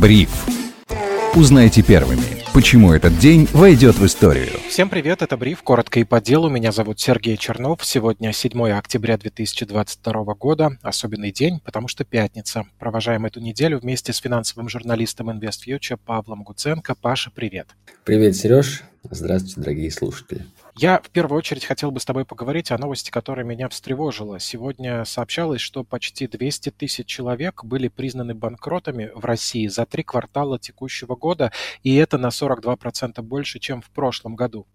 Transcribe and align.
Бриф. 0.00 0.30
Узнайте 1.34 1.82
первыми, 1.82 2.42
почему 2.54 2.94
этот 2.94 3.18
день 3.18 3.46
войдет 3.52 3.96
в 3.96 4.06
историю. 4.06 4.48
Всем 4.66 4.88
привет, 4.88 5.20
это 5.20 5.36
Бриф, 5.36 5.62
коротко 5.62 6.00
и 6.00 6.04
по 6.04 6.22
делу. 6.22 6.48
Меня 6.48 6.72
зовут 6.72 6.98
Сергей 6.98 7.36
Чернов. 7.36 7.84
Сегодня 7.84 8.32
7 8.32 8.70
октября 8.70 9.18
2022 9.18 10.34
года, 10.36 10.78
особенный 10.80 11.32
день, 11.32 11.60
потому 11.60 11.86
что 11.86 12.04
пятница. 12.04 12.64
Провожаем 12.78 13.26
эту 13.26 13.40
неделю 13.40 13.78
вместе 13.78 14.14
с 14.14 14.16
финансовым 14.16 14.70
журналистом 14.70 15.28
InvestFuture 15.28 15.98
Павлом 16.02 16.44
Гуценко. 16.44 16.94
Паша, 16.94 17.30
привет. 17.30 17.68
Привет, 18.04 18.34
Сереж. 18.36 18.82
Здравствуйте, 19.10 19.60
дорогие 19.60 19.90
слушатели. 19.90 20.46
Я 20.76 21.00
в 21.00 21.10
первую 21.10 21.38
очередь 21.38 21.64
хотел 21.64 21.90
бы 21.90 21.98
с 21.98 22.04
тобой 22.04 22.24
поговорить 22.24 22.70
о 22.70 22.78
новости, 22.78 23.10
которая 23.10 23.44
меня 23.44 23.68
встревожила. 23.68 24.38
Сегодня 24.38 25.04
сообщалось, 25.04 25.60
что 25.60 25.82
почти 25.82 26.28
200 26.28 26.70
тысяч 26.70 27.06
человек 27.06 27.64
были 27.64 27.88
признаны 27.88 28.34
банкротами 28.34 29.10
в 29.14 29.24
России 29.24 29.66
за 29.66 29.84
три 29.84 30.04
квартала 30.04 30.58
текущего 30.60 31.16
года, 31.16 31.50
и 31.82 31.96
это 31.96 32.18
на 32.18 32.28
42% 32.28 33.20
больше, 33.22 33.58
чем 33.58 33.82
в 33.82 33.90
прошлом 33.90 34.36
году. 34.36 34.66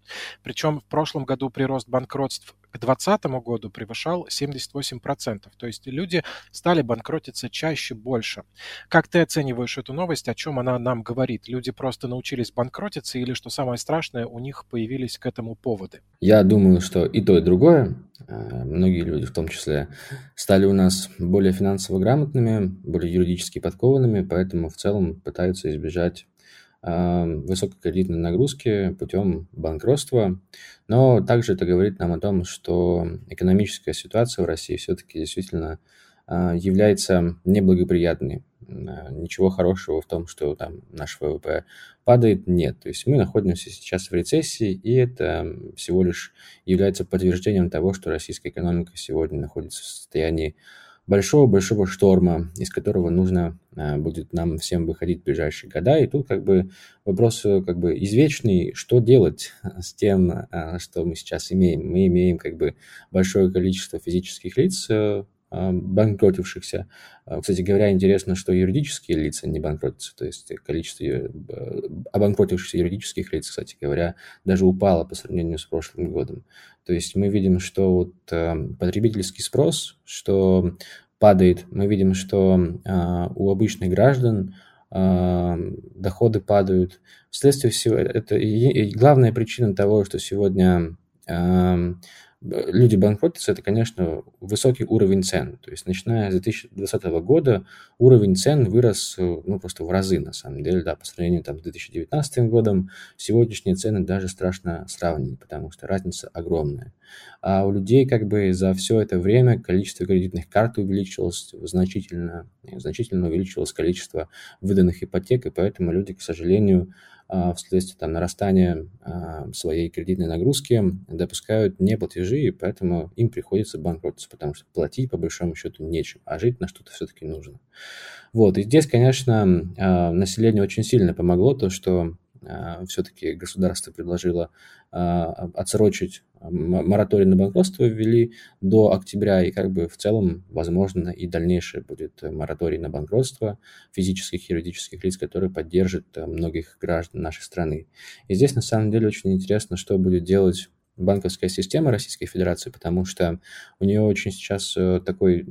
Причем 0.42 0.80
в 0.80 0.84
прошлом 0.84 1.24
году 1.24 1.48
прирост 1.48 1.88
банкротств 1.88 2.54
к 2.76 2.80
2020 2.80 3.24
году 3.44 3.70
превышал 3.70 4.26
78%. 4.28 5.48
То 5.56 5.66
есть 5.66 5.86
люди 5.86 6.22
стали 6.50 6.82
банкротиться 6.82 7.50
чаще, 7.50 7.94
больше. 7.94 8.42
Как 8.88 9.08
ты 9.08 9.20
оцениваешь 9.20 9.78
эту 9.78 9.92
новость? 9.92 10.28
О 10.28 10.34
чем 10.34 10.58
она 10.58 10.78
нам 10.78 11.02
говорит? 11.02 11.48
Люди 11.48 11.70
просто 11.70 12.08
научились 12.08 12.52
банкротиться 12.52 13.18
или, 13.18 13.32
что 13.32 13.50
самое 13.50 13.78
страшное, 13.78 14.26
у 14.26 14.38
них 14.38 14.64
появились 14.66 15.18
к 15.18 15.26
этому 15.26 15.54
поводы? 15.54 16.00
Я 16.20 16.42
думаю, 16.42 16.80
что 16.80 17.04
и 17.06 17.20
то, 17.20 17.38
и 17.38 17.42
другое. 17.42 17.96
Э, 18.28 18.64
многие 18.64 19.02
люди, 19.02 19.26
в 19.26 19.32
том 19.32 19.48
числе, 19.48 19.88
стали 20.34 20.64
у 20.66 20.72
нас 20.72 21.10
более 21.18 21.52
финансово 21.52 21.98
грамотными, 21.98 22.66
более 22.66 23.12
юридически 23.12 23.58
подкованными, 23.58 24.22
поэтому 24.22 24.68
в 24.68 24.76
целом 24.76 25.20
пытаются 25.20 25.70
избежать 25.70 26.26
высокой 26.82 27.80
кредитной 27.80 28.18
нагрузки 28.18 28.94
путем 28.98 29.48
банкротства. 29.52 30.38
Но 30.88 31.20
также 31.20 31.54
это 31.54 31.66
говорит 31.66 31.98
нам 31.98 32.12
о 32.12 32.20
том, 32.20 32.44
что 32.44 33.06
экономическая 33.28 33.92
ситуация 33.92 34.44
в 34.44 34.46
России 34.46 34.76
все-таки 34.76 35.18
действительно 35.18 35.80
а, 36.26 36.54
является 36.54 37.36
неблагоприятной. 37.44 38.42
А, 38.68 39.10
ничего 39.10 39.48
хорошего 39.48 40.00
в 40.00 40.06
том, 40.06 40.26
что 40.26 40.54
там 40.54 40.80
наш 40.90 41.18
ВВП 41.20 41.64
падает, 42.04 42.46
нет. 42.46 42.80
То 42.80 42.88
есть 42.88 43.06
мы 43.06 43.16
находимся 43.16 43.70
сейчас 43.70 44.10
в 44.10 44.14
рецессии, 44.14 44.72
и 44.72 44.94
это 44.94 45.46
всего 45.76 46.02
лишь 46.02 46.32
является 46.64 47.04
подтверждением 47.04 47.70
того, 47.70 47.92
что 47.92 48.10
российская 48.10 48.48
экономика 48.48 48.92
сегодня 48.96 49.40
находится 49.40 49.82
в 49.82 49.86
состоянии 49.86 50.56
большого-большого 51.06 51.86
шторма, 51.86 52.50
из 52.56 52.70
которого 52.70 53.10
нужно 53.10 53.56
будет 53.76 54.32
нам 54.32 54.58
всем 54.58 54.86
выходить 54.86 55.20
в 55.20 55.24
ближайшие 55.24 55.70
года. 55.70 55.98
И 55.98 56.06
тут 56.06 56.26
как 56.26 56.42
бы 56.42 56.70
вопрос 57.04 57.44
э, 57.44 57.62
как 57.62 57.78
бы 57.78 57.98
извечный, 57.98 58.72
что 58.74 59.00
делать 59.00 59.52
с 59.80 59.92
тем, 59.94 60.46
что 60.78 61.04
мы 61.04 61.14
сейчас 61.14 61.52
имеем. 61.52 61.86
Мы 61.86 62.06
имеем 62.06 62.38
как 62.38 62.56
бы 62.56 62.74
большое 63.10 63.52
количество 63.52 63.98
физических 63.98 64.56
лиц, 64.56 64.86
э, 64.88 65.24
банкротившихся. 65.50 66.88
Кстати 67.40 67.62
говоря, 67.62 67.92
интересно, 67.92 68.34
что 68.34 68.52
юридические 68.52 69.18
лица 69.18 69.48
не 69.48 69.60
банкротятся, 69.60 70.14
то 70.16 70.26
есть 70.26 70.52
количество 70.56 71.04
э, 71.04 71.28
обанкротившихся 72.12 72.78
юридических 72.78 73.32
лиц, 73.32 73.48
кстати 73.48 73.76
говоря, 73.80 74.16
даже 74.44 74.66
упало 74.66 75.04
по 75.04 75.14
сравнению 75.14 75.58
с 75.58 75.64
прошлым 75.64 76.10
годом. 76.10 76.44
То 76.84 76.92
есть 76.92 77.14
мы 77.14 77.28
видим, 77.28 77.58
что 77.58 77.94
вот 77.94 78.14
потребительский 78.78 79.42
спрос, 79.42 79.98
что 80.04 80.76
падает, 81.26 81.66
мы 81.72 81.88
видим, 81.88 82.14
что 82.14 82.56
у 83.34 83.50
обычных 83.50 83.90
граждан 83.90 84.54
доходы 84.92 86.38
падают. 86.40 87.00
Вследствие 87.30 87.72
всего, 87.72 87.96
это 87.96 88.36
и 88.36 88.92
главная 88.94 89.32
причина 89.32 89.74
того, 89.74 90.04
что 90.04 90.20
сегодня 90.20 90.96
люди 92.42 92.96
банкротятся, 92.96 93.52
это, 93.52 93.62
конечно, 93.62 94.22
высокий 94.40 94.84
уровень 94.84 95.22
цен. 95.22 95.58
То 95.58 95.70
есть, 95.70 95.86
начиная 95.86 96.30
с 96.30 96.34
2020 96.34 97.04
года 97.22 97.64
уровень 97.98 98.36
цен 98.36 98.68
вырос 98.68 99.16
ну, 99.18 99.58
просто 99.58 99.84
в 99.84 99.90
разы, 99.90 100.20
на 100.20 100.32
самом 100.32 100.62
деле, 100.62 100.82
да, 100.82 100.96
по 100.96 101.04
сравнению 101.04 101.42
там, 101.42 101.58
с 101.58 101.62
2019 101.62 102.38
годом. 102.50 102.90
Сегодняшние 103.16 103.74
цены 103.74 104.00
даже 104.04 104.28
страшно 104.28 104.86
сравнить, 104.88 105.40
потому 105.40 105.70
что 105.70 105.86
разница 105.86 106.28
огромная. 106.32 106.92
А 107.40 107.64
у 107.64 107.72
людей 107.72 108.06
как 108.06 108.26
бы 108.26 108.52
за 108.52 108.74
все 108.74 109.00
это 109.00 109.18
время 109.18 109.60
количество 109.60 110.06
кредитных 110.06 110.48
карт 110.48 110.78
увеличилось 110.78 111.54
значительно, 111.62 112.48
значительно 112.76 113.28
увеличилось 113.28 113.72
количество 113.72 114.28
выданных 114.60 115.02
ипотек, 115.02 115.46
и 115.46 115.50
поэтому 115.50 115.92
люди, 115.92 116.12
к 116.12 116.20
сожалению, 116.20 116.92
вследствие 117.56 117.98
там, 117.98 118.12
нарастания 118.12 118.86
а, 119.00 119.52
своей 119.52 119.90
кредитной 119.90 120.26
нагрузки 120.28 120.82
допускают 121.08 121.80
неплатежи, 121.80 122.38
и 122.40 122.50
поэтому 122.50 123.10
им 123.16 123.30
приходится 123.30 123.78
банкротиться, 123.78 124.28
потому 124.28 124.54
что 124.54 124.64
платить 124.72 125.10
по 125.10 125.16
большому 125.16 125.54
счету 125.54 125.84
нечем, 125.84 126.20
а 126.24 126.38
жить 126.38 126.60
на 126.60 126.68
что-то 126.68 126.92
все-таки 126.92 127.26
нужно. 127.26 127.58
Вот, 128.32 128.58
и 128.58 128.62
здесь, 128.62 128.86
конечно, 128.86 129.72
а, 129.76 130.12
население 130.12 130.62
очень 130.62 130.84
сильно 130.84 131.14
помогло, 131.14 131.54
то, 131.54 131.70
что 131.70 132.02
а, 132.02 132.25
все-таки 132.86 133.32
государство 133.32 133.92
предложило 133.92 134.50
а, 134.90 135.50
отсрочить 135.54 136.22
мораторий 136.40 137.24
на 137.24 137.36
банкротство 137.36 137.84
ввели 137.84 138.32
до 138.60 138.92
октября, 138.92 139.44
и 139.44 139.50
как 139.50 139.70
бы 139.70 139.88
в 139.88 139.96
целом, 139.96 140.44
возможно, 140.48 141.08
и 141.08 141.26
дальнейшее 141.26 141.82
будет 141.82 142.22
мораторий 142.22 142.78
на 142.78 142.88
банкротство 142.88 143.58
физических 143.92 144.48
и 144.48 144.52
юридических 144.52 145.02
лиц, 145.02 145.16
который 145.16 145.50
поддержит 145.50 146.06
многих 146.16 146.78
граждан 146.80 147.22
нашей 147.22 147.42
страны. 147.42 147.88
И 148.28 148.34
здесь, 148.34 148.54
на 148.54 148.62
самом 148.62 148.90
деле, 148.90 149.08
очень 149.08 149.32
интересно, 149.32 149.76
что 149.76 149.98
будет 149.98 150.24
делать 150.24 150.68
банковская 150.96 151.48
система 151.48 151.90
Российской 151.90 152.26
Федерации, 152.26 152.70
потому 152.70 153.04
что 153.04 153.40
у 153.78 153.84
нее 153.84 154.00
очень 154.00 154.30
сейчас 154.30 154.74
э, 154.76 155.00
такой 155.04 155.46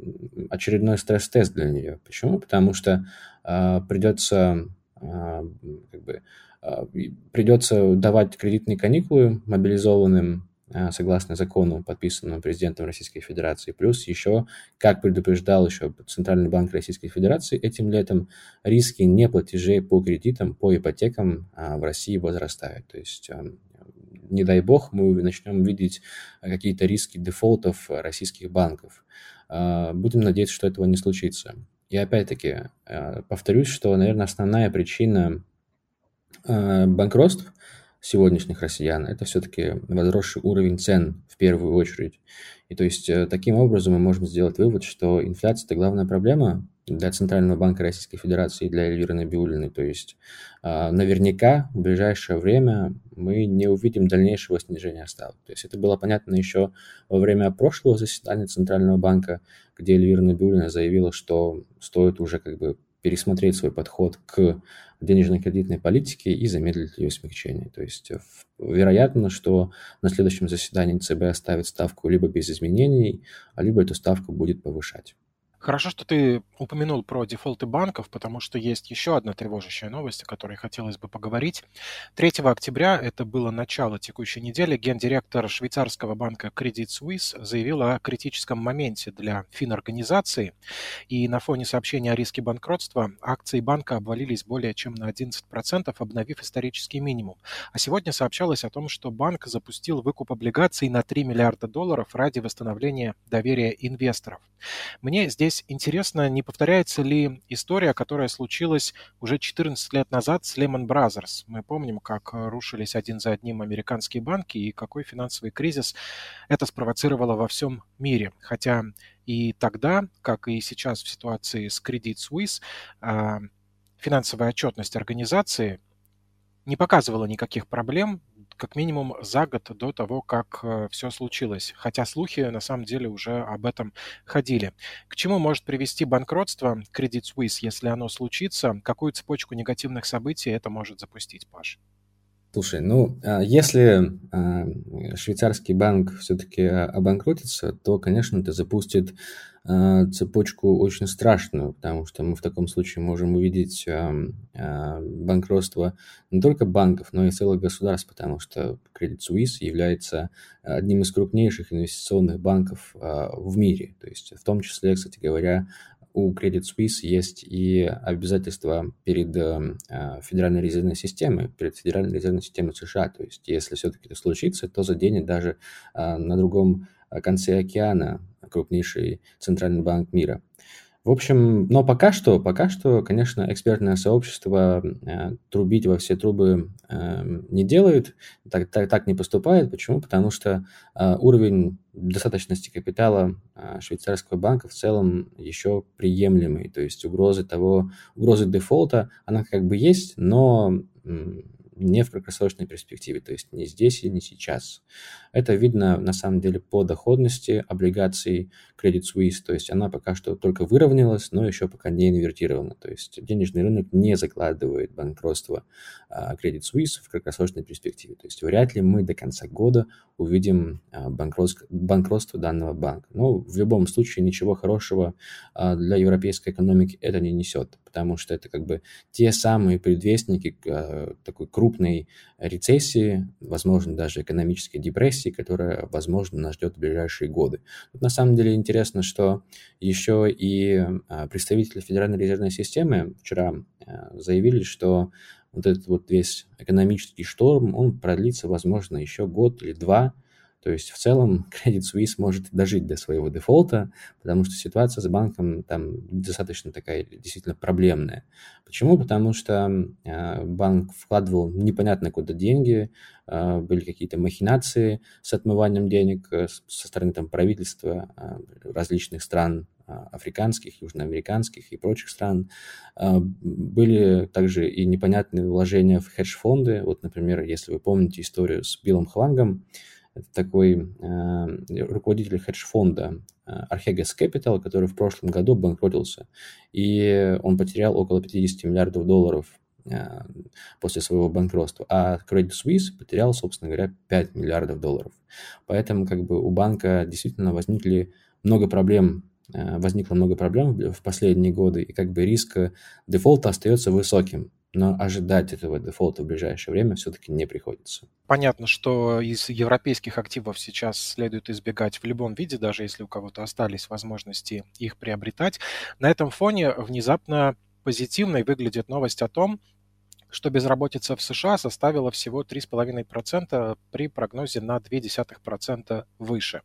очередной 0.49 0.97
стресс-тест 0.97 1.53
для 1.53 1.69
нее. 1.69 1.99
Почему? 2.03 2.39
Потому 2.39 2.73
что 2.73 3.05
э, 3.43 3.81
придется 3.87 4.67
как 4.99 6.03
бы, 6.03 6.21
а, 6.61 6.85
придется 7.31 7.95
давать 7.95 8.37
кредитные 8.37 8.77
каникулы 8.77 9.41
мобилизованным 9.45 10.49
а, 10.73 10.91
согласно 10.91 11.35
закону, 11.35 11.83
подписанному 11.83 12.41
президентом 12.41 12.85
Российской 12.85 13.19
Федерации. 13.19 13.71
Плюс 13.71 14.07
еще, 14.07 14.47
как 14.77 15.01
предупреждал 15.01 15.67
еще 15.67 15.93
Центральный 16.07 16.49
банк 16.49 16.71
Российской 16.73 17.09
Федерации, 17.09 17.59
этим 17.59 17.91
летом 17.91 18.29
риски 18.63 19.03
неплатежей 19.03 19.81
по 19.81 20.01
кредитам, 20.01 20.55
по 20.55 20.75
ипотекам 20.75 21.49
а, 21.53 21.77
в 21.77 21.83
России 21.83 22.17
возрастают. 22.17 22.87
То 22.87 22.97
есть, 22.97 23.29
не 24.29 24.43
дай 24.43 24.61
бог, 24.61 24.91
мы 24.91 25.21
начнем 25.21 25.63
видеть 25.63 26.01
какие-то 26.41 26.85
риски 26.85 27.19
дефолтов 27.19 27.89
российских 27.89 28.49
банков. 28.49 29.05
Будем 29.47 30.21
надеяться, 30.21 30.55
что 30.55 30.65
этого 30.65 30.85
не 30.85 30.97
случится. 30.97 31.53
И 31.89 31.97
опять-таки, 31.97 32.69
повторюсь, 33.27 33.67
что, 33.67 33.95
наверное, 33.95 34.25
основная 34.25 34.69
причина 34.71 35.43
Э, 36.47 36.85
банкротств 36.85 37.51
сегодняшних 38.01 38.61
россиян, 38.61 39.05
это 39.05 39.25
все-таки 39.25 39.81
возросший 39.87 40.41
уровень 40.43 40.77
цен 40.77 41.23
в 41.27 41.37
первую 41.37 41.73
очередь. 41.73 42.19
И 42.69 42.75
то 42.75 42.83
есть 42.83 43.09
э, 43.09 43.25
таким 43.25 43.55
образом 43.55 43.93
мы 43.93 43.99
можем 43.99 44.27
сделать 44.27 44.57
вывод, 44.59 44.83
что 44.83 45.25
инфляция– 45.25 45.65
это 45.67 45.75
главная 45.75 46.05
проблема 46.05 46.67
для 46.87 47.11
Центрального 47.11 47.57
банка 47.57 47.83
Российской 47.83 48.17
Федерации 48.17 48.65
и 48.65 48.69
для 48.69 48.83
Эльвиры 48.83 49.15
Набиулиной. 49.15 49.71
То 49.71 49.81
есть 49.81 50.17
э, 50.61 50.91
наверняка 50.91 51.69
в 51.73 51.81
ближайшее 51.81 52.37
время 52.37 52.93
мы 53.15 53.45
не 53.45 53.67
увидим 53.67 54.07
дальнейшего 54.07 54.59
снижения 54.59 55.07
ставок. 55.07 55.35
То 55.45 55.53
есть 55.53 55.65
это 55.65 55.79
было 55.79 55.97
понятно 55.97 56.35
еще 56.35 56.71
во 57.09 57.19
время 57.19 57.49
прошлого 57.51 57.97
заседания 57.97 58.45
Центрального 58.45 58.97
банка, 58.97 59.41
где 59.75 59.95
Эльвира 59.95 60.21
Набиулина 60.21 60.69
заявила, 60.69 61.11
что 61.11 61.63
стоит 61.79 62.19
уже 62.19 62.39
как 62.39 62.59
бы 62.59 62.77
пересмотреть 63.01 63.55
свой 63.55 63.71
подход 63.71 64.19
к 64.25 64.61
денежно-кредитной 65.01 65.79
политике 65.79 66.31
и 66.31 66.47
замедлить 66.47 66.97
ее 66.97 67.09
смягчение. 67.09 67.69
То 67.69 67.81
есть 67.81 68.11
э, 68.11 68.19
вероятно, 68.59 69.31
что 69.31 69.71
на 70.03 70.09
следующем 70.09 70.47
заседании 70.47 70.99
ЦБ 70.99 71.23
оставит 71.23 71.65
ставку 71.65 72.09
либо 72.09 72.27
без 72.27 72.49
изменений, 72.51 73.23
а 73.55 73.63
либо 73.63 73.81
эту 73.81 73.95
ставку 73.95 74.31
будет 74.31 74.61
повышать. 74.61 75.15
Хорошо, 75.65 75.89
что 75.89 76.05
ты 76.05 76.43
упомянул 76.59 77.01
про 77.01 77.25
дефолты 77.25 77.65
банков, 77.65 78.11
потому 78.11 78.39
что 78.39 78.59
есть 78.59 78.91
еще 78.91 79.17
одна 79.17 79.33
тревожащая 79.33 79.89
новость, 79.89 80.21
о 80.21 80.27
которой 80.27 80.57
хотелось 80.57 80.99
бы 80.99 81.07
поговорить. 81.07 81.63
3 82.13 82.33
октября, 82.43 82.99
это 83.01 83.25
было 83.25 83.49
начало 83.49 83.97
текущей 83.97 84.41
недели, 84.41 84.77
гендиректор 84.77 85.49
швейцарского 85.49 86.13
банка 86.13 86.51
Credit 86.55 86.85
Suisse 86.85 87.43
заявил 87.43 87.81
о 87.81 87.97
критическом 87.97 88.59
моменте 88.59 89.09
для 89.09 89.45
финорганизации. 89.49 90.53
И 91.09 91.27
на 91.27 91.39
фоне 91.39 91.65
сообщения 91.65 92.11
о 92.11 92.15
риске 92.15 92.43
банкротства 92.43 93.13
акции 93.19 93.59
банка 93.59 93.95
обвалились 93.95 94.43
более 94.43 94.75
чем 94.75 94.93
на 94.93 95.09
11%, 95.09 95.95
обновив 95.97 96.41
исторический 96.43 96.99
минимум. 96.99 97.37
А 97.73 97.79
сегодня 97.79 98.11
сообщалось 98.11 98.63
о 98.65 98.69
том, 98.69 98.87
что 98.87 99.09
банк 99.09 99.47
запустил 99.47 100.03
выкуп 100.03 100.31
облигаций 100.31 100.89
на 100.89 101.01
3 101.01 101.23
миллиарда 101.23 101.67
долларов 101.67 102.13
ради 102.13 102.37
восстановления 102.37 103.15
доверия 103.31 103.75
инвесторов. 103.79 104.41
Мне 105.01 105.29
здесь 105.29 105.54
здесь 105.55 105.65
интересно, 105.67 106.27
не 106.29 106.43
повторяется 106.43 107.01
ли 107.01 107.41
история, 107.49 107.93
которая 107.93 108.27
случилась 108.27 108.93
уже 109.21 109.37
14 109.37 109.93
лет 109.93 110.11
назад 110.11 110.43
с 110.43 110.57
Lehman 110.57 110.85
Brothers. 110.85 111.43
Мы 111.47 111.63
помним, 111.63 111.99
как 111.99 112.31
рушились 112.33 112.95
один 112.95 113.19
за 113.19 113.31
одним 113.31 113.61
американские 113.61 114.21
банки 114.21 114.57
и 114.57 114.71
какой 114.71 115.03
финансовый 115.03 115.51
кризис 115.51 115.95
это 116.49 116.65
спровоцировало 116.65 117.35
во 117.35 117.47
всем 117.47 117.83
мире. 117.99 118.33
Хотя 118.39 118.83
и 119.25 119.53
тогда, 119.53 120.03
как 120.21 120.47
и 120.47 120.59
сейчас 120.59 121.01
в 121.01 121.07
ситуации 121.07 121.69
с 121.69 121.81
Credit 121.81 122.15
Suisse, 122.15 122.61
а, 123.01 123.39
финансовая 123.97 124.49
отчетность 124.49 124.95
организации 124.95 125.79
не 126.65 126.75
показывала 126.75 127.25
никаких 127.25 127.67
проблем, 127.67 128.21
как 128.57 128.75
минимум 128.75 129.15
за 129.21 129.45
год 129.47 129.71
до 129.77 129.91
того, 129.91 130.21
как 130.21 130.59
э, 130.63 130.87
все 130.91 131.09
случилось. 131.11 131.73
Хотя 131.77 132.05
слухи 132.05 132.41
на 132.41 132.59
самом 132.59 132.85
деле 132.85 133.07
уже 133.07 133.39
об 133.39 133.65
этом 133.65 133.93
ходили. 134.25 134.73
К 135.07 135.15
чему 135.15 135.39
может 135.39 135.63
привести 135.63 136.05
банкротство 136.05 136.81
Credit 136.93 137.23
Suisse, 137.35 137.59
если 137.61 137.87
оно 137.87 138.09
случится? 138.09 138.79
Какую 138.83 139.11
цепочку 139.11 139.55
негативных 139.55 140.05
событий 140.05 140.49
это 140.49 140.69
может 140.69 140.99
запустить, 140.99 141.47
Паш? 141.47 141.79
Слушай, 142.55 142.79
ну, 142.79 143.19
а, 143.21 143.41
если 143.41 144.13
а, 144.31 144.65
швейцарский 145.15 145.73
банк 145.73 146.17
все-таки 146.19 146.63
обанкротится, 146.63 147.73
то, 147.73 147.99
конечно, 147.99 148.39
это 148.39 148.53
запустит 148.53 149.13
а, 149.65 150.05
цепочку 150.05 150.77
очень 150.77 151.05
страшную, 151.07 151.73
потому 151.73 152.05
что 152.05 152.23
мы 152.23 152.37
в 152.37 152.41
таком 152.41 152.69
случае 152.69 153.03
можем 153.03 153.35
увидеть 153.35 153.85
банкротство 154.53 155.97
не 156.31 156.39
только 156.39 156.63
банков, 156.63 157.09
но 157.11 157.25
и 157.25 157.31
целых 157.31 157.59
государств, 157.59 158.07
потому 158.07 158.39
что 158.39 158.79
Credit 158.97 159.17
Suisse 159.17 159.57
является 159.59 160.29
одним 160.63 161.01
из 161.01 161.11
крупнейших 161.11 161.73
инвестиционных 161.73 162.39
банков 162.39 162.95
в 162.95 163.57
мире. 163.57 163.95
То 163.99 164.07
есть 164.07 164.33
в 164.33 164.43
том 164.45 164.61
числе, 164.61 164.95
кстати 164.95 165.19
говоря, 165.19 165.67
у 166.15 166.33
Credit 166.33 166.61
Suisse 166.61 167.01
есть 167.03 167.43
и 167.43 167.83
обязательства 167.83 168.93
перед 169.03 169.35
э, 169.35 169.75
Федеральной 170.23 170.61
резервной 170.61 170.95
системой, 170.95 171.49
перед 171.49 171.75
Федеральной 171.75 172.13
резервной 172.13 172.41
системой 172.41 172.73
США. 172.73 173.09
То 173.09 173.23
есть, 173.23 173.47
если 173.47 173.75
все-таки 173.75 174.07
это 174.07 174.15
случится, 174.15 174.69
то 174.69 174.81
заденет 174.81 175.25
даже 175.25 175.57
э, 175.93 176.17
на 176.17 176.37
другом 176.37 176.87
конце 177.21 177.59
океана 177.59 178.21
крупнейший 178.49 179.21
центральный 179.39 179.81
банк 179.81 180.13
мира. 180.13 180.41
В 181.05 181.11
общем, 181.11 181.67
но 181.67 181.85
пока 181.85 182.11
что, 182.11 182.39
пока 182.39 182.67
что, 182.67 183.03
конечно, 183.03 183.45
экспертное 183.51 183.95
сообщество 183.95 184.83
э, 184.83 185.35
трубить 185.49 185.85
во 185.85 185.99
все 185.99 186.15
трубы 186.15 186.71
э, 186.89 187.23
не 187.49 187.63
делает, 187.63 188.15
так, 188.49 188.71
так, 188.71 188.89
так 188.89 189.05
не 189.05 189.13
поступает. 189.13 189.69
Почему? 189.69 190.01
Потому 190.01 190.31
что 190.31 190.65
э, 190.95 191.15
уровень 191.19 191.77
достаточности 191.93 192.71
капитала 192.71 193.35
э, 193.53 193.79
швейцарского 193.81 194.37
банка 194.39 194.67
в 194.67 194.73
целом 194.73 195.29
еще 195.37 195.83
приемлемый. 195.95 196.69
То 196.69 196.81
есть 196.81 197.05
угрозы 197.05 197.43
того, 197.43 197.91
угрозы 198.15 198.47
дефолта, 198.47 199.11
она 199.27 199.43
как 199.43 199.63
бы 199.63 199.77
есть, 199.77 200.15
но 200.17 200.73
не 201.75 202.03
в 202.03 202.11
краткосрочной 202.11 202.65
перспективе, 202.65 203.19
то 203.19 203.31
есть 203.31 203.51
не 203.51 203.65
здесь 203.65 204.03
и 204.03 204.09
не 204.09 204.21
сейчас. 204.21 204.81
Это 205.31 205.55
видно 205.55 205.97
на 205.97 206.13
самом 206.13 206.41
деле 206.41 206.59
по 206.59 206.83
доходности 206.83 207.63
облигаций 207.67 208.51
Credit 208.81 209.01
Suisse, 209.01 209.43
то 209.45 209.53
есть 209.53 209.69
она 209.69 209.89
пока 209.89 210.15
что 210.15 210.35
только 210.35 210.65
выровнялась, 210.65 211.31
но 211.31 211.45
еще 211.45 211.67
пока 211.67 211.89
не 211.89 212.09
инвертирована, 212.09 212.75
то 212.75 212.89
есть 212.89 213.23
денежный 213.23 213.63
рынок 213.63 213.87
не 213.91 214.15
закладывает 214.15 214.93
банкротство 214.93 215.63
а, 216.09 216.35
Credit 216.35 216.61
Suisse 216.61 217.01
в 217.01 217.09
краткосрочной 217.09 217.63
перспективе, 217.63 218.15
то 218.15 218.27
есть 218.27 218.41
вряд 218.41 218.75
ли 218.75 218.81
мы 218.81 219.03
до 219.03 219.13
конца 219.13 219.47
года 219.47 219.85
увидим 220.17 220.81
а, 220.91 221.09
банкротство, 221.09 221.65
банкротство 221.69 222.39
данного 222.39 222.73
банка. 222.73 223.07
Но 223.13 223.37
в 223.39 223.57
любом 223.57 223.87
случае 223.87 224.23
ничего 224.23 224.55
хорошего 224.55 225.13
а, 225.53 225.75
для 225.75 225.97
европейской 225.97 226.51
экономики 226.51 226.97
это 227.01 227.19
не 227.19 227.31
несет, 227.31 227.77
потому 227.95 228.17
что 228.17 228.33
это 228.33 228.49
как 228.49 228.65
бы 228.65 228.81
те 229.11 229.31
самые 229.31 229.79
предвестники 229.79 230.57
такой 231.23 231.47
крупной 231.47 232.09
рецессии, 232.37 233.25
возможно, 233.39 233.95
даже 233.95 234.19
экономической 234.19 234.79
депрессии, 234.79 235.29
которая, 235.29 235.87
возможно, 235.89 236.41
нас 236.41 236.55
ждет 236.55 236.75
в 236.75 236.79
ближайшие 236.79 237.29
годы. 237.29 237.61
Тут 237.93 238.01
на 238.01 238.09
самом 238.09 238.35
деле 238.35 238.53
интересно, 238.53 239.01
что 239.01 239.43
еще 239.79 240.29
и 240.29 240.85
а, 241.07 241.27
представители 241.27 241.79
Федеральной 241.79 242.17
резервной 242.17 242.51
системы 242.51 243.13
вчера 243.21 243.53
а, 243.85 244.11
заявили, 244.13 244.63
что 244.63 245.11
вот 245.53 245.65
этот 245.65 245.87
вот 245.87 246.11
весь 246.11 246.47
экономический 246.59 247.23
шторм, 247.23 247.75
он 247.75 247.97
продлится, 247.97 248.49
возможно, 248.49 248.97
еще 248.97 249.25
год 249.25 249.63
или 249.63 249.71
два, 249.71 250.13
то 250.65 250.71
есть 250.71 250.89
в 250.89 250.97
целом 250.97 251.45
Credit 251.65 251.81
Suisse 251.81 252.15
может 252.17 252.47
дожить 252.51 252.87
до 252.87 252.97
своего 252.97 253.29
дефолта, 253.29 253.91
потому 254.23 254.43
что 254.45 254.55
ситуация 254.55 254.99
с 254.99 255.07
банком 255.07 255.61
там 255.61 255.97
достаточно 256.09 256.71
такая 256.71 257.03
действительно 257.03 257.53
проблемная. 257.53 258.25
Почему? 258.65 258.97
Потому 258.97 259.33
что 259.33 259.71
э, 260.03 260.43
банк 260.43 260.91
вкладывал 260.97 261.51
непонятно 261.51 262.09
куда 262.09 262.33
деньги, 262.33 262.89
э, 263.27 263.59
были 263.59 263.81
какие-то 263.81 264.17
махинации 264.17 265.01
с 265.21 265.33
отмыванием 265.33 265.87
денег 265.87 266.27
э, 266.31 266.47
со 266.65 266.87
стороны 266.87 267.13
там, 267.13 267.29
правительства 267.29 268.09
э, 268.17 268.71
различных 268.73 269.21
стран, 269.21 269.67
африканских, 269.85 270.81
южноамериканских 270.81 271.71
и 271.71 271.77
прочих 271.77 272.09
стран. 272.09 272.49
Были 272.99 274.25
также 274.25 274.67
и 274.67 274.83
непонятные 274.83 275.47
вложения 275.47 275.99
в 275.99 276.07
хедж-фонды. 276.07 276.81
Вот, 276.81 277.03
например, 277.03 277.43
если 277.43 277.71
вы 277.71 277.79
помните 277.79 278.21
историю 278.21 278.63
с 278.63 278.81
Биллом 278.81 279.05
Хвангом, 279.05 279.63
это 280.15 280.27
такой 280.33 280.95
э, 280.99 281.83
руководитель 281.83 282.39
хедж-фонда 282.39 283.21
э, 283.45 283.51
Archegos 283.69 284.15
Capital, 284.17 284.61
который 284.61 284.87
в 284.87 284.95
прошлом 284.95 285.29
году 285.29 285.55
банкротился. 285.55 286.27
И 286.71 287.37
он 287.43 287.57
потерял 287.57 287.97
около 287.97 288.21
50 288.21 288.63
миллиардов 288.63 289.05
долларов 289.05 289.45
э, 289.83 290.21
после 290.79 291.01
своего 291.01 291.29
банкротства. 291.29 291.85
А 291.89 292.19
Credit 292.29 292.51
Suisse 292.51 292.97
потерял, 292.97 293.33
собственно 293.33 293.69
говоря, 293.69 293.93
5 294.07 294.35
миллиардов 294.35 294.79
долларов. 294.79 295.11
Поэтому 295.65 296.07
как 296.07 296.23
бы 296.23 296.41
у 296.41 296.49
банка 296.49 297.05
действительно 297.05 297.53
возникли 297.53 298.13
много 298.41 298.69
проблем 298.69 299.29
э, 299.53 299.77
возникло 299.79 300.15
много 300.15 300.37
проблем 300.37 300.79
в 300.93 301.03
последние 301.03 301.51
годы, 301.51 301.83
и 301.83 301.91
как 301.91 302.13
бы 302.13 302.25
риск 302.25 302.57
дефолта 303.05 303.49
остается 303.49 303.91
высоким 303.91 304.51
но 304.75 304.95
ожидать 304.99 305.53
этого 305.53 305.79
дефолта 305.79 306.23
в 306.23 306.25
ближайшее 306.25 306.73
время 306.73 306.95
все-таки 306.95 307.31
не 307.31 307.45
приходится. 307.45 308.07
Понятно, 308.27 308.67
что 308.67 309.21
из 309.21 309.49
европейских 309.49 310.17
активов 310.17 310.59
сейчас 310.59 310.99
следует 310.99 311.49
избегать 311.49 311.97
в 311.97 312.03
любом 312.03 312.33
виде, 312.33 312.57
даже 312.57 312.83
если 312.83 313.03
у 313.03 313.07
кого-то 313.07 313.43
остались 313.43 313.89
возможности 313.89 314.63
их 314.77 314.97
приобретать. 314.97 315.59
На 315.99 316.09
этом 316.09 316.29
фоне 316.29 316.71
внезапно 316.71 317.55
позитивной 317.83 318.43
выглядит 318.43 318.89
новость 318.89 319.21
о 319.21 319.27
том, 319.27 319.59
что 320.29 320.49
безработица 320.49 321.15
в 321.15 321.21
США 321.21 321.57
составила 321.57 322.11
всего 322.11 322.43
3,5% 322.43 323.77
при 323.91 324.07
прогнозе 324.07 324.59
на 324.59 324.77
0,2% 324.77 326.05
выше. 326.19 326.61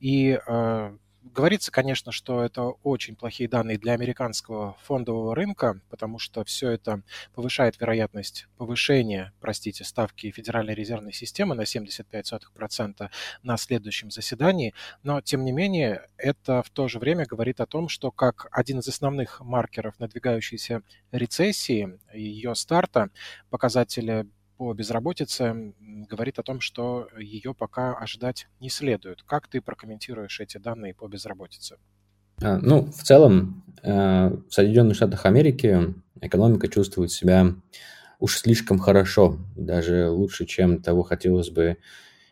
И 0.00 0.38
э, 0.46 0.96
Говорится, 1.24 1.70
конечно, 1.70 2.10
что 2.10 2.42
это 2.42 2.62
очень 2.82 3.14
плохие 3.14 3.48
данные 3.48 3.78
для 3.78 3.92
американского 3.92 4.76
фондового 4.82 5.36
рынка, 5.36 5.80
потому 5.88 6.18
что 6.18 6.42
все 6.44 6.70
это 6.70 7.02
повышает 7.32 7.80
вероятность 7.80 8.48
повышения, 8.56 9.32
простите, 9.40 9.84
ставки 9.84 10.32
Федеральной 10.32 10.74
резервной 10.74 11.12
системы 11.12 11.54
на 11.54 11.62
75% 11.62 13.08
на 13.44 13.56
следующем 13.56 14.10
заседании. 14.10 14.74
Но, 15.04 15.20
тем 15.20 15.44
не 15.44 15.52
менее, 15.52 16.08
это 16.16 16.60
в 16.64 16.70
то 16.70 16.88
же 16.88 16.98
время 16.98 17.24
говорит 17.24 17.60
о 17.60 17.66
том, 17.66 17.88
что 17.88 18.10
как 18.10 18.48
один 18.50 18.80
из 18.80 18.88
основных 18.88 19.40
маркеров 19.40 20.00
надвигающейся 20.00 20.82
рецессии, 21.12 22.00
ее 22.12 22.56
старта, 22.56 23.10
показатели 23.48 24.26
по 24.62 24.72
безработице 24.74 25.74
говорит 26.08 26.38
о 26.38 26.44
том, 26.44 26.60
что 26.60 27.08
ее 27.18 27.52
пока 27.52 27.94
ожидать 27.94 28.46
не 28.60 28.70
следует. 28.70 29.24
Как 29.24 29.48
ты 29.48 29.60
прокомментируешь 29.60 30.38
эти 30.38 30.58
данные 30.58 30.94
по 30.94 31.08
безработице? 31.08 31.78
А, 32.40 32.58
ну, 32.58 32.84
в 32.84 33.02
целом, 33.02 33.64
э, 33.82 34.28
в 34.28 34.54
Соединенных 34.54 34.94
Штатах 34.94 35.26
Америки 35.26 35.94
экономика 36.20 36.68
чувствует 36.68 37.10
себя 37.10 37.56
уж 38.20 38.38
слишком 38.38 38.78
хорошо, 38.78 39.36
даже 39.56 40.08
лучше, 40.10 40.46
чем 40.46 40.80
того 40.80 41.02
хотелось 41.02 41.50
бы 41.50 41.78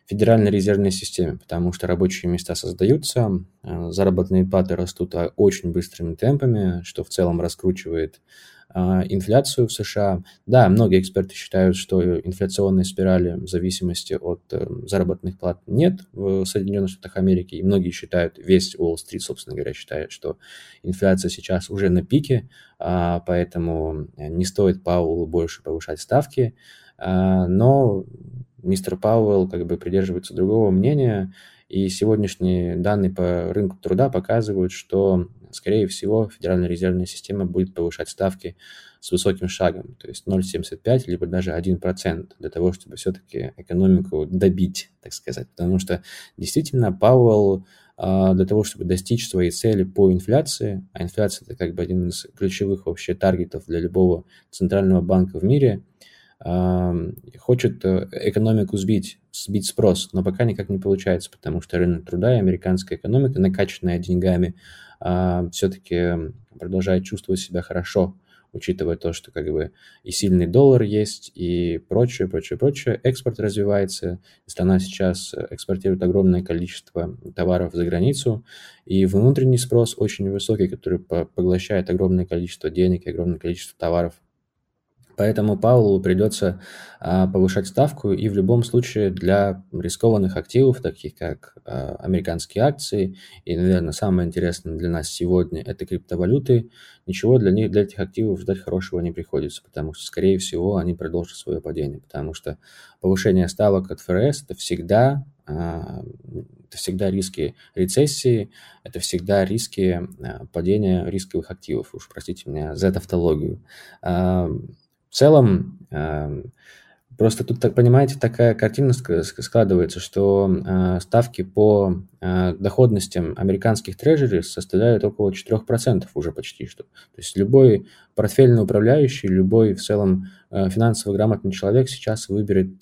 Федеральной 0.05 0.51
резервной 0.51 0.91
системе, 0.91 1.37
потому 1.37 1.73
что 1.73 1.85
рабочие 1.85 2.31
места 2.31 2.55
создаются, 2.55 3.29
э, 3.63 3.91
заработные 3.91 4.45
платы 4.45 4.77
растут 4.77 5.15
очень 5.35 5.73
быстрыми 5.73 6.15
темпами, 6.15 6.81
что 6.83 7.03
в 7.03 7.09
целом 7.09 7.41
раскручивает 7.41 8.21
инфляцию 8.73 9.67
в 9.67 9.71
США. 9.71 10.23
Да, 10.45 10.69
многие 10.69 10.99
эксперты 10.99 11.35
считают, 11.35 11.75
что 11.75 12.19
инфляционной 12.19 12.85
спирали 12.85 13.33
в 13.33 13.47
зависимости 13.47 14.13
от 14.13 14.41
э, 14.51 14.67
заработных 14.87 15.37
плат 15.37 15.61
нет 15.67 16.01
в 16.13 16.45
Соединенных 16.45 16.89
Штатах 16.89 17.17
Америки, 17.17 17.55
и 17.55 17.63
многие 17.63 17.91
считают, 17.91 18.37
весь 18.37 18.75
Уолл-стрит, 18.75 19.21
собственно 19.21 19.55
говоря, 19.55 19.73
считает, 19.73 20.11
что 20.11 20.37
инфляция 20.83 21.29
сейчас 21.29 21.69
уже 21.69 21.89
на 21.89 22.03
пике, 22.03 22.49
а, 22.79 23.19
поэтому 23.21 24.07
не 24.17 24.45
стоит 24.45 24.83
Паулу 24.83 25.27
больше 25.27 25.63
повышать 25.63 25.99
ставки, 25.99 26.55
а, 26.97 27.47
но 27.47 28.05
мистер 28.63 28.97
Пауэлл 28.97 29.49
как 29.49 29.65
бы 29.65 29.77
придерживается 29.77 30.33
другого 30.33 30.71
мнения, 30.71 31.33
и 31.67 31.87
сегодняшние 31.89 32.75
данные 32.75 33.11
по 33.11 33.53
рынку 33.53 33.77
труда 33.81 34.09
показывают, 34.09 34.71
что 34.71 35.29
скорее 35.53 35.87
всего, 35.87 36.29
Федеральная 36.29 36.67
резервная 36.67 37.05
система 37.05 37.45
будет 37.45 37.73
повышать 37.73 38.09
ставки 38.09 38.55
с 38.99 39.11
высоким 39.11 39.47
шагом, 39.47 39.95
то 39.99 40.07
есть 40.07 40.27
0,75 40.27 41.03
либо 41.07 41.25
даже 41.25 41.51
1% 41.51 42.33
для 42.37 42.49
того, 42.49 42.71
чтобы 42.73 42.97
все-таки 42.97 43.53
экономику 43.57 44.25
добить, 44.25 44.91
так 45.01 45.13
сказать. 45.13 45.47
Потому 45.49 45.79
что 45.79 46.03
действительно 46.37 46.91
Пауэлл 46.91 47.65
а, 47.97 48.33
для 48.33 48.45
того, 48.45 48.63
чтобы 48.63 48.85
достичь 48.85 49.27
своей 49.27 49.51
цели 49.51 49.83
по 49.83 50.11
инфляции, 50.11 50.87
а 50.93 51.03
инфляция 51.03 51.45
это 51.45 51.55
как 51.55 51.73
бы 51.73 51.81
один 51.81 52.09
из 52.09 52.27
ключевых 52.37 52.85
вообще 52.85 53.15
таргетов 53.15 53.65
для 53.65 53.79
любого 53.79 54.25
центрального 54.51 55.01
банка 55.01 55.39
в 55.39 55.43
мире, 55.43 55.83
хочет 57.37 57.85
э, 57.85 58.09
экономику 58.13 58.75
сбить, 58.77 59.19
сбить 59.31 59.67
спрос, 59.67 60.09
но 60.11 60.23
пока 60.23 60.43
никак 60.43 60.69
не 60.69 60.79
получается, 60.79 61.29
потому 61.29 61.61
что 61.61 61.77
рынок 61.77 62.05
труда 62.05 62.35
и 62.35 62.39
американская 62.39 62.97
экономика, 62.97 63.39
накачанная 63.39 63.99
деньгами, 63.99 64.47
а, 64.47 64.90
все-таки 65.51 66.33
продолжает 66.57 67.03
чувствовать 67.03 67.39
себя 67.39 67.61
хорошо 67.61 68.15
учитывая 68.53 68.97
то, 68.97 69.13
что 69.13 69.31
как 69.31 69.49
бы 69.49 69.71
и 70.03 70.11
сильный 70.11 70.47
доллар 70.47 70.81
есть, 70.81 71.31
и 71.35 71.77
прочее, 71.77 72.27
прочее, 72.27 72.57
прочее. 72.57 72.99
Экспорт 73.03 73.39
развивается, 73.39 74.19
страна 74.45 74.79
сейчас 74.79 75.33
экспортирует 75.49 76.03
огромное 76.03 76.43
количество 76.43 77.17
товаров 77.35 77.73
за 77.73 77.85
границу, 77.85 78.43
и 78.85 79.05
внутренний 79.05 79.57
спрос 79.57 79.95
очень 79.97 80.29
высокий, 80.29 80.67
который 80.67 80.99
поглощает 80.99 81.89
огромное 81.89 82.25
количество 82.25 82.69
денег 82.69 83.05
и 83.05 83.11
огромное 83.11 83.39
количество 83.39 83.77
товаров 83.77 84.15
Поэтому 85.15 85.57
Паулу 85.57 86.01
придется 86.01 86.61
а, 86.99 87.27
повышать 87.27 87.67
ставку, 87.67 88.11
и 88.11 88.29
в 88.29 88.35
любом 88.35 88.63
случае 88.63 89.09
для 89.09 89.63
рискованных 89.71 90.37
активов, 90.37 90.81
таких 90.81 91.15
как 91.15 91.55
а, 91.65 91.95
американские 91.99 92.63
акции, 92.63 93.17
и, 93.45 93.55
наверное, 93.55 93.91
самое 93.91 94.27
интересное 94.27 94.77
для 94.77 94.89
нас 94.89 95.09
сегодня– 95.09 95.61
это 95.65 95.85
криптовалюты, 95.85 96.69
ничего 97.07 97.37
для, 97.37 97.51
них, 97.51 97.71
для 97.71 97.83
этих 97.83 97.99
активов 97.99 98.39
ждать 98.39 98.59
хорошего 98.59 98.99
не 98.99 99.11
приходится, 99.11 99.63
потому 99.63 99.93
что, 99.93 100.05
скорее 100.05 100.37
всего, 100.37 100.77
они 100.77 100.93
продолжат 100.93 101.37
свое 101.37 101.61
падение, 101.61 101.99
потому 101.99 102.33
что 102.33 102.57
повышение 102.99 103.47
ставок 103.47 103.91
от 103.91 103.99
ФРС– 103.99 104.43
это 104.45 104.55
всегда 104.55 105.25
а, 105.45 106.03
это 106.67 106.77
всегда 106.77 107.11
риски 107.11 107.55
рецессии, 107.75 108.51
это 108.83 108.99
всегда 108.99 109.43
риски 109.43 110.07
падения 110.53 111.05
рисковых 111.05 111.51
активов. 111.51 111.93
Уж 111.93 112.07
простите 112.07 112.49
меня 112.49 112.75
за 112.75 112.93
тавтологию. 112.93 113.61
В 115.11 115.15
целом, 115.15 115.77
эм, 115.91 116.53
просто 117.17 117.43
тут, 117.43 117.59
так 117.59 117.75
понимаете, 117.75 118.17
такая 118.17 118.55
картина 118.55 118.93
складывается, 118.93 119.99
что 119.99 120.49
э, 120.49 120.99
ставки 121.01 121.41
по 121.43 122.01
э, 122.21 122.55
доходностям 122.57 123.33
американских 123.35 123.97
трежери 123.97 124.39
составляют 124.39 125.03
около 125.03 125.31
4% 125.31 126.07
уже 126.13 126.31
почти 126.31 126.65
что. 126.65 126.83
То 126.83 127.17
есть 127.17 127.35
любой 127.35 127.87
портфельный 128.15 128.63
управляющий, 128.63 129.27
любой 129.27 129.73
в 129.73 129.81
целом 129.81 130.27
э, 130.49 130.69
финансово 130.69 131.13
грамотный 131.13 131.51
человек 131.51 131.89
сейчас 131.89 132.29
выберет 132.29 132.81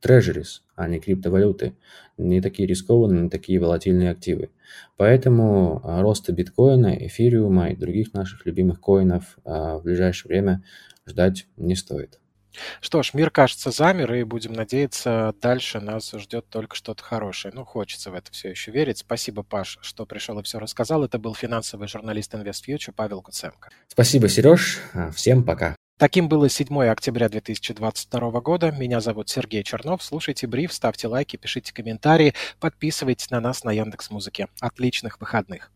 трежерис, 0.00 0.64
а 0.74 0.88
не 0.88 0.98
криптовалюты, 0.98 1.76
не 2.18 2.40
такие 2.40 2.66
рискованные, 2.66 3.22
не 3.22 3.30
такие 3.30 3.60
волатильные 3.60 4.10
активы. 4.10 4.50
Поэтому 4.96 5.80
роста 5.84 6.32
биткоина, 6.32 7.06
эфириума 7.06 7.68
и 7.68 7.76
других 7.76 8.12
наших 8.12 8.44
любимых 8.44 8.80
коинов 8.80 9.38
в 9.44 9.82
ближайшее 9.84 10.28
время 10.28 10.62
ждать 11.12 11.46
не 11.56 11.76
стоит. 11.76 12.18
Что 12.82 13.02
ж, 13.02 13.14
мир, 13.14 13.30
кажется, 13.30 13.70
замер, 13.70 14.12
и 14.12 14.24
будем 14.24 14.52
надеяться, 14.52 15.34
дальше 15.40 15.80
нас 15.80 16.12
ждет 16.12 16.46
только 16.50 16.76
что-то 16.76 17.02
хорошее. 17.02 17.54
Ну, 17.54 17.64
хочется 17.64 18.10
в 18.10 18.14
это 18.14 18.30
все 18.30 18.50
еще 18.50 18.70
верить. 18.70 18.98
Спасибо, 18.98 19.42
Паш, 19.42 19.78
что 19.80 20.04
пришел 20.04 20.38
и 20.38 20.42
все 20.42 20.58
рассказал. 20.58 21.02
Это 21.02 21.18
был 21.18 21.34
финансовый 21.34 21.88
журналист 21.88 22.34
InvestFuture 22.34 22.92
Павел 22.94 23.22
Куценко. 23.22 23.70
Спасибо, 23.88 24.28
Сереж. 24.28 24.80
Всем 25.14 25.44
пока. 25.44 25.76
Таким 25.98 26.28
было 26.28 26.50
7 26.50 26.84
октября 26.84 27.30
2022 27.30 28.40
года. 28.40 28.70
Меня 28.70 29.00
зовут 29.00 29.30
Сергей 29.30 29.62
Чернов. 29.62 30.02
Слушайте 30.02 30.46
бриф, 30.46 30.74
ставьте 30.74 31.08
лайки, 31.08 31.36
пишите 31.36 31.72
комментарии, 31.72 32.34
подписывайтесь 32.60 33.30
на 33.30 33.40
нас 33.40 33.64
на 33.64 33.72
Яндекс 33.72 34.10
Музыке. 34.10 34.48
Отличных 34.60 35.20
выходных! 35.20 35.71